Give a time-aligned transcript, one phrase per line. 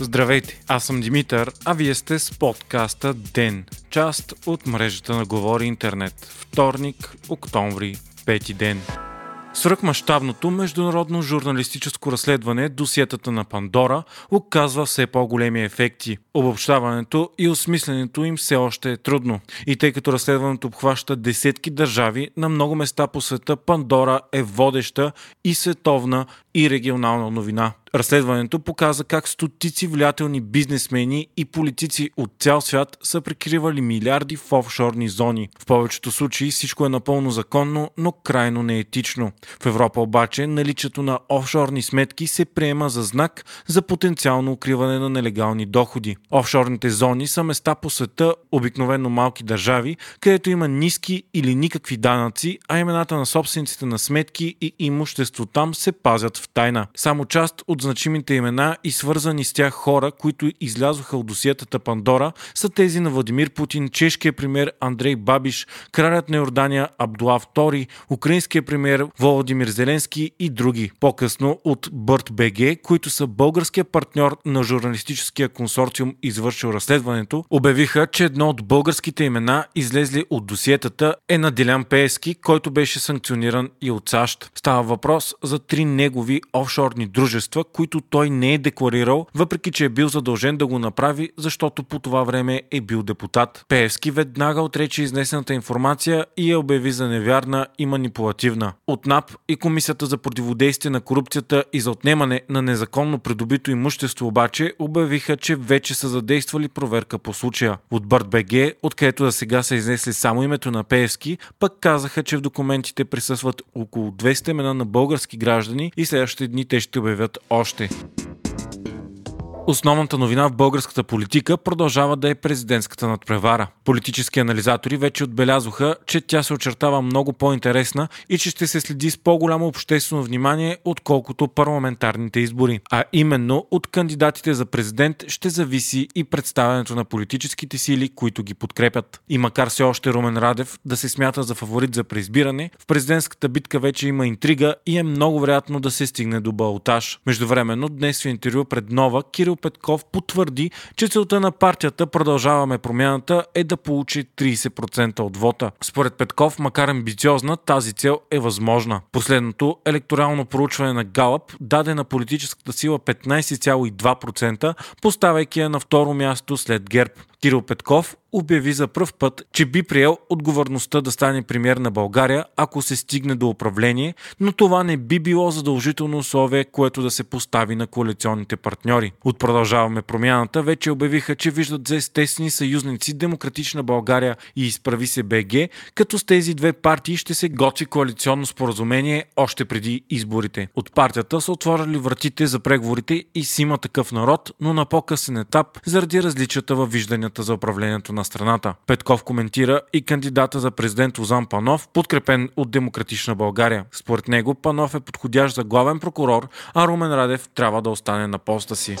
[0.00, 5.66] Здравейте, аз съм Димитър, а вие сте с подкаста ДЕН, част от мрежата на Говори
[5.66, 6.14] Интернет.
[6.30, 7.96] Вторник, октомври,
[8.26, 8.80] пети ден.
[9.54, 16.18] Свръхмащабното международно журналистическо разследване досиетата на Пандора оказва все по-големи ефекти.
[16.34, 19.40] Обобщаването и осмисленето им все още е трудно.
[19.66, 25.12] И тъй като разследването обхваща десетки държави, на много места по света Пандора е водеща
[25.44, 27.72] и световна и регионална новина.
[27.94, 34.52] Разследването показа как стотици влиятелни бизнесмени и политици от цял свят са прикривали милиарди в
[34.52, 35.48] офшорни зони.
[35.58, 39.32] В повечето случаи всичко е напълно законно, но крайно неетично.
[39.62, 45.08] В Европа обаче наличието на офшорни сметки се приема за знак за потенциално укриване на
[45.08, 46.16] нелегални доходи.
[46.30, 52.58] Офшорните зони са места по света, обикновено малки държави, където има ниски или никакви данъци,
[52.68, 56.86] а имената на собствениците на сметки и имущество там се пазят в тайна.
[56.96, 62.32] Само част от значимите имена и свързани с тях хора, които излязоха от досиетата Пандора,
[62.54, 68.62] са тези на Владимир Путин, чешкия премьер Андрей Бабиш, кралят на Йордания Абдуа II, украинския
[68.62, 70.90] премьер Володимир Зеленски и други.
[71.00, 78.24] По-късно от Бърт БГ, които са българския партньор на журналистическия консорциум, извършил разследването, обявиха, че
[78.24, 83.90] едно от българските имена, излезли от досиетата, е на Делян Пески, който беше санкциониран и
[83.90, 84.50] от САЩ.
[84.54, 89.88] Става въпрос за три негови офшорни дружества, които той не е декларирал, въпреки че е
[89.88, 93.64] бил задължен да го направи, защото по това време е бил депутат.
[93.68, 98.72] Пеевски веднага отрече изнесената информация и я обяви за невярна и манипулативна.
[98.86, 104.26] От НАП и Комисията за противодействие на корупцията и за отнемане на незаконно придобито имущество
[104.26, 107.78] обаче обявиха, че вече са задействали проверка по случая.
[107.90, 112.36] От Бърт БГ, откъдето за сега са изнесли само името на Пеевски, пък казаха, че
[112.36, 117.38] в документите присъстват около 200 имена на български граждани и следващите дни те ще обявят
[117.50, 117.88] още.
[119.66, 123.66] Основната новина в българската политика продължава да е президентската надпревара.
[123.84, 129.10] Политически анализатори вече отбелязоха, че тя се очертава много по-интересна и че ще се следи
[129.10, 132.80] с по-голямо обществено внимание, отколкото парламентарните избори.
[132.90, 138.54] А именно от кандидатите за президент ще зависи и представянето на политическите сили, които ги
[138.54, 139.20] подкрепят.
[139.28, 143.48] И макар все още Румен Радев да се смята за фаворит за преизбиране, в президентската
[143.48, 147.20] битка вече има интрига и е много вероятно да се стигне до балтаж.
[147.26, 152.78] Междувременно днес в интервю пред Нова Кирил Кирил Петков потвърди, че целта на партията Продължаваме
[152.78, 155.70] промяната е да получи 30% от вота.
[155.84, 159.00] Според Петков, макар амбициозна, тази цел е възможна.
[159.12, 166.56] Последното електорално проучване на Галъп даде на политическата сила 15,2%, поставяйки я на второ място
[166.56, 167.12] след ГЕРБ.
[167.44, 172.44] Кирил Петков обяви за пръв път, че би приел отговорността да стане премьер на България,
[172.56, 177.24] ако се стигне до управление, но това не би било задължително условие, което да се
[177.24, 179.12] постави на коалиционните партньори.
[179.24, 185.22] От продължаваме промяната вече обявиха, че виждат за естествени съюзници Демократична България и Изправи се
[185.22, 190.68] БГ, като с тези две партии ще се готви коалиционно споразумение още преди изборите.
[190.74, 195.36] От партията са отворили вратите за преговорите и си има такъв народ, но на по-късен
[195.36, 198.74] етап заради различията във вижданията вижданията за управлението на страната.
[198.86, 203.84] Петков коментира и кандидата за президент Озан Панов, подкрепен от Демократична България.
[203.92, 208.38] Според него Панов е подходящ за главен прокурор, а Румен Радев трябва да остане на
[208.38, 208.96] поста си.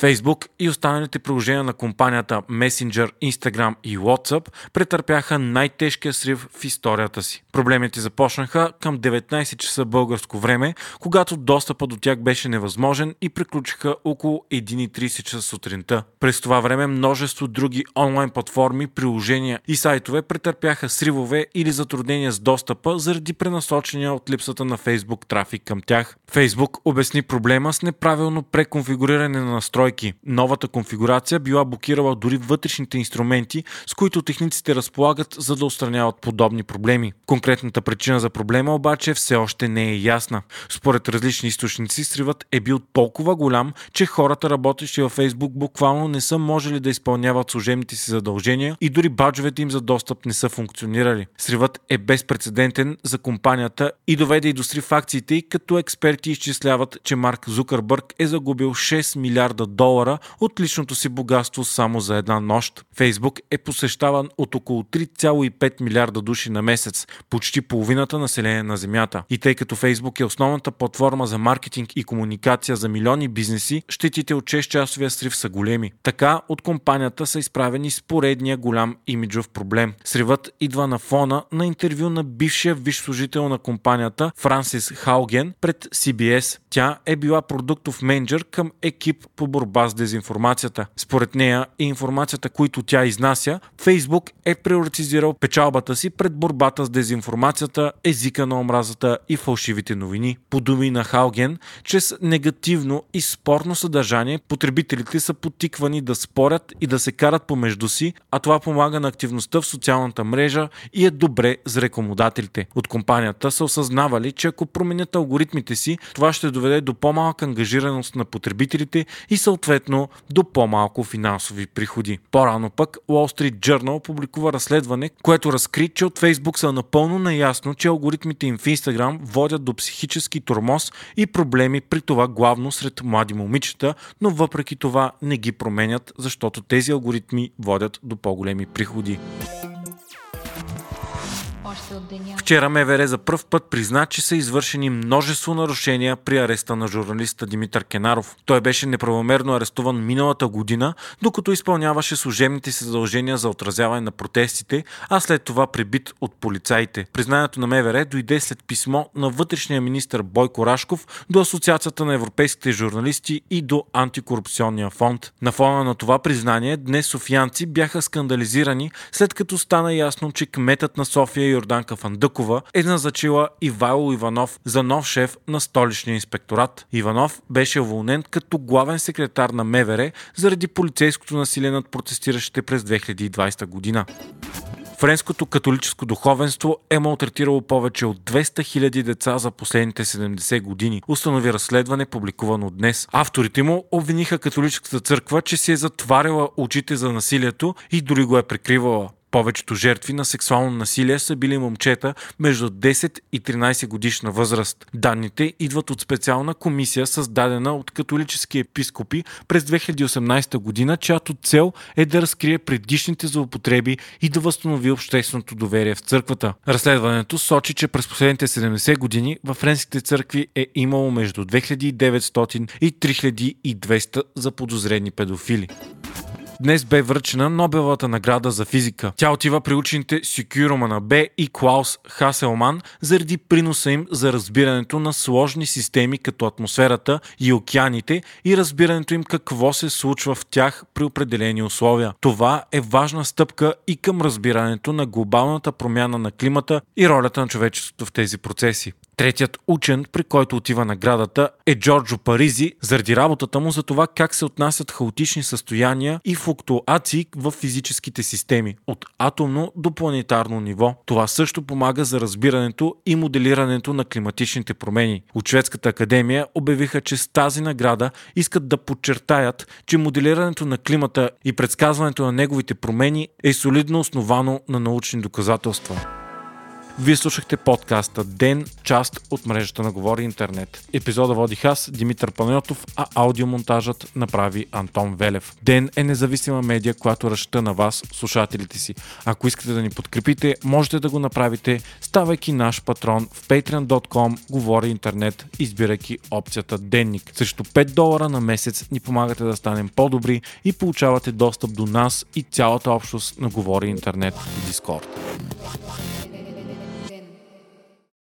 [0.00, 7.22] Facebook и останалите приложения на компанията Messenger, Instagram и WhatsApp претърпяха най-тежкия срив в историята
[7.22, 7.44] си.
[7.52, 13.96] Проблемите започнаха към 19 часа българско време, когато достъпа до тях беше невъзможен и приключиха
[14.04, 16.02] около 1.30 часа сутринта.
[16.20, 22.40] През това време множество други онлайн платформи, приложения и сайтове претърпяха сривове или затруднения с
[22.40, 26.16] достъпа заради пренасочения от липсата на Facebook трафик към тях.
[26.32, 30.12] Facebook обясни проблема с неправилно преконфигуриране на настройки настройки.
[30.26, 36.62] Новата конфигурация била блокирала дори вътрешните инструменти, с които техниците разполагат, за да устраняват подобни
[36.62, 37.12] проблеми.
[37.26, 40.42] Конкретната причина за проблема обаче все още не е ясна.
[40.68, 46.20] Според различни източници, сривът е бил толкова голям, че хората, работещи във Facebook, буквално не
[46.20, 50.48] са можели да изпълняват служебните си задължения и дори баджовете им за достъп не са
[50.48, 51.26] функционирали.
[51.38, 57.16] Сривът е безпредседентен за компанията и доведе и до срив акциите, като експерти изчисляват, че
[57.16, 62.84] Марк Зукърбърг е загубил 6 милиарда долара от личното си богатство само за една нощ.
[62.96, 69.22] Фейсбук е посещаван от около 3,5 милиарда души на месец, почти половината население на Земята.
[69.30, 74.34] И тъй като Фейсбук е основната платформа за маркетинг и комуникация за милиони бизнеси, щетите
[74.34, 75.92] от 6-часовия срив са големи.
[76.02, 79.94] Така от компанията са изправени с поредния голям имиджов проблем.
[80.04, 85.84] Сривът идва на фона на интервю на бившия виш служител на компанията Франсис Хауген пред
[85.84, 86.58] CBS.
[86.70, 90.86] Тя е била продуктов менеджер към екип по борба борба с дезинформацията.
[90.96, 96.90] Според нея и информацията, които тя изнася, Фейсбук е приоритизирал печалбата си пред борбата с
[96.90, 100.36] дезинформацията, езика на омразата и фалшивите новини.
[100.50, 106.86] По думи на Халген, чрез негативно и спорно съдържание потребителите са потиквани да спорят и
[106.86, 111.10] да се карат помежду си, а това помага на активността в социалната мрежа и е
[111.10, 112.66] добре за рекомодателите.
[112.74, 118.16] От компанията са осъзнавали, че ако променят алгоритмите си, това ще доведе до по-малка ангажираност
[118.16, 122.18] на потребителите и съответно до по-малко финансови приходи.
[122.30, 127.74] По-рано пък Wall Street Journal публикува разследване, което разкри, че от Facebook са напълно наясно,
[127.74, 133.02] че алгоритмите им в Instagram водят до психически тормоз и проблеми при това главно сред
[133.04, 139.18] млади момичета, но въпреки това не ги променят, защото тези алгоритми водят до по-големи приходи.
[142.36, 147.46] Вчера МВР за първ път призна, че са извършени множество нарушения при ареста на журналиста
[147.46, 148.36] Димитър Кенаров.
[148.44, 154.84] Той беше неправомерно арестуван миналата година, докато изпълняваше служебните си задължения за отразяване на протестите,
[155.08, 157.06] а след това прибит от полицаите.
[157.12, 162.72] Признанието на МВР дойде след писмо на вътрешния министр Бойко Рашков до Асоциацията на европейските
[162.72, 165.32] журналисти и до Антикорупционния фонд.
[165.42, 170.96] На фона на това признание днес софиянци бяха скандализирани, след като стана ясно, че кметът
[170.96, 176.86] на София Йорданка Фандъкова е назначила Ивайло Иванов за нов шеф на столичния инспекторат.
[176.92, 183.66] Иванов беше уволнен като главен секретар на МВР заради полицейското насилие над протестиращите през 2020
[183.66, 184.04] година.
[184.98, 191.52] Френското католическо духовенство е малтретирало повече от 200 000 деца за последните 70 години, установи
[191.52, 193.08] разследване, публикувано днес.
[193.12, 198.38] Авторите му обвиниха католическата църква, че си е затваряла очите за насилието и дори го
[198.38, 199.08] е прикривала.
[199.30, 204.86] Повечето жертви на сексуално насилие са били момчета между 10 и 13 годишна възраст.
[204.94, 212.06] Данните идват от специална комисия, създадена от католически епископи през 2018 година, чиято цел е
[212.06, 216.54] да разкрие предишните злоупотреби и да възстанови общественото доверие в църквата.
[216.68, 222.92] Разследването сочи, че през последните 70 години във френските църкви е имало между 2900 и
[222.92, 225.68] 3200 заподозрени педофили.
[226.60, 229.12] Днес бе връчена Нобеловата награда за физика.
[229.16, 234.98] Тя отива при учените Сюкю Романа Б и Клаус Хаселман заради приноса им за разбирането
[234.98, 240.84] на сложни системи като атмосферата и океаните и разбирането им какво се случва в тях
[240.94, 242.12] при определени условия.
[242.20, 247.48] Това е важна стъпка и към разбирането на глобалната промяна на климата и ролята на
[247.48, 248.92] човечеството в тези процеси.
[249.18, 254.34] Третият учен, при който отива наградата, е Джорджо Паризи, заради работата му за това как
[254.34, 260.94] се отнасят хаотични състояния и флуктуации в физическите системи, от атомно до планетарно ниво.
[261.06, 265.22] Това също помага за разбирането и моделирането на климатичните промени.
[265.34, 271.30] От Шведската академия обявиха, че с тази награда искат да подчертаят, че моделирането на климата
[271.44, 276.17] и предсказването на неговите промени е солидно основано на научни доказателства.
[277.00, 280.84] Вие слушахте подкаста Ден, част от мрежата на Говори Интернет.
[280.92, 285.56] Епизода водих аз, Димитър Панайотов, а аудиомонтажът направи Антон Велев.
[285.62, 288.94] Ден е независима медия, която разчита на вас, слушателите си.
[289.24, 294.88] Ако искате да ни подкрепите, можете да го направите, ставайки наш патрон в patreon.com Говори
[294.88, 297.30] Интернет, избирайки опцията Денник.
[297.34, 302.26] Срещу 5 долара на месец ни помагате да станем по-добри и получавате достъп до нас
[302.34, 305.08] и цялата общност на Говори Интернет в Дискорд.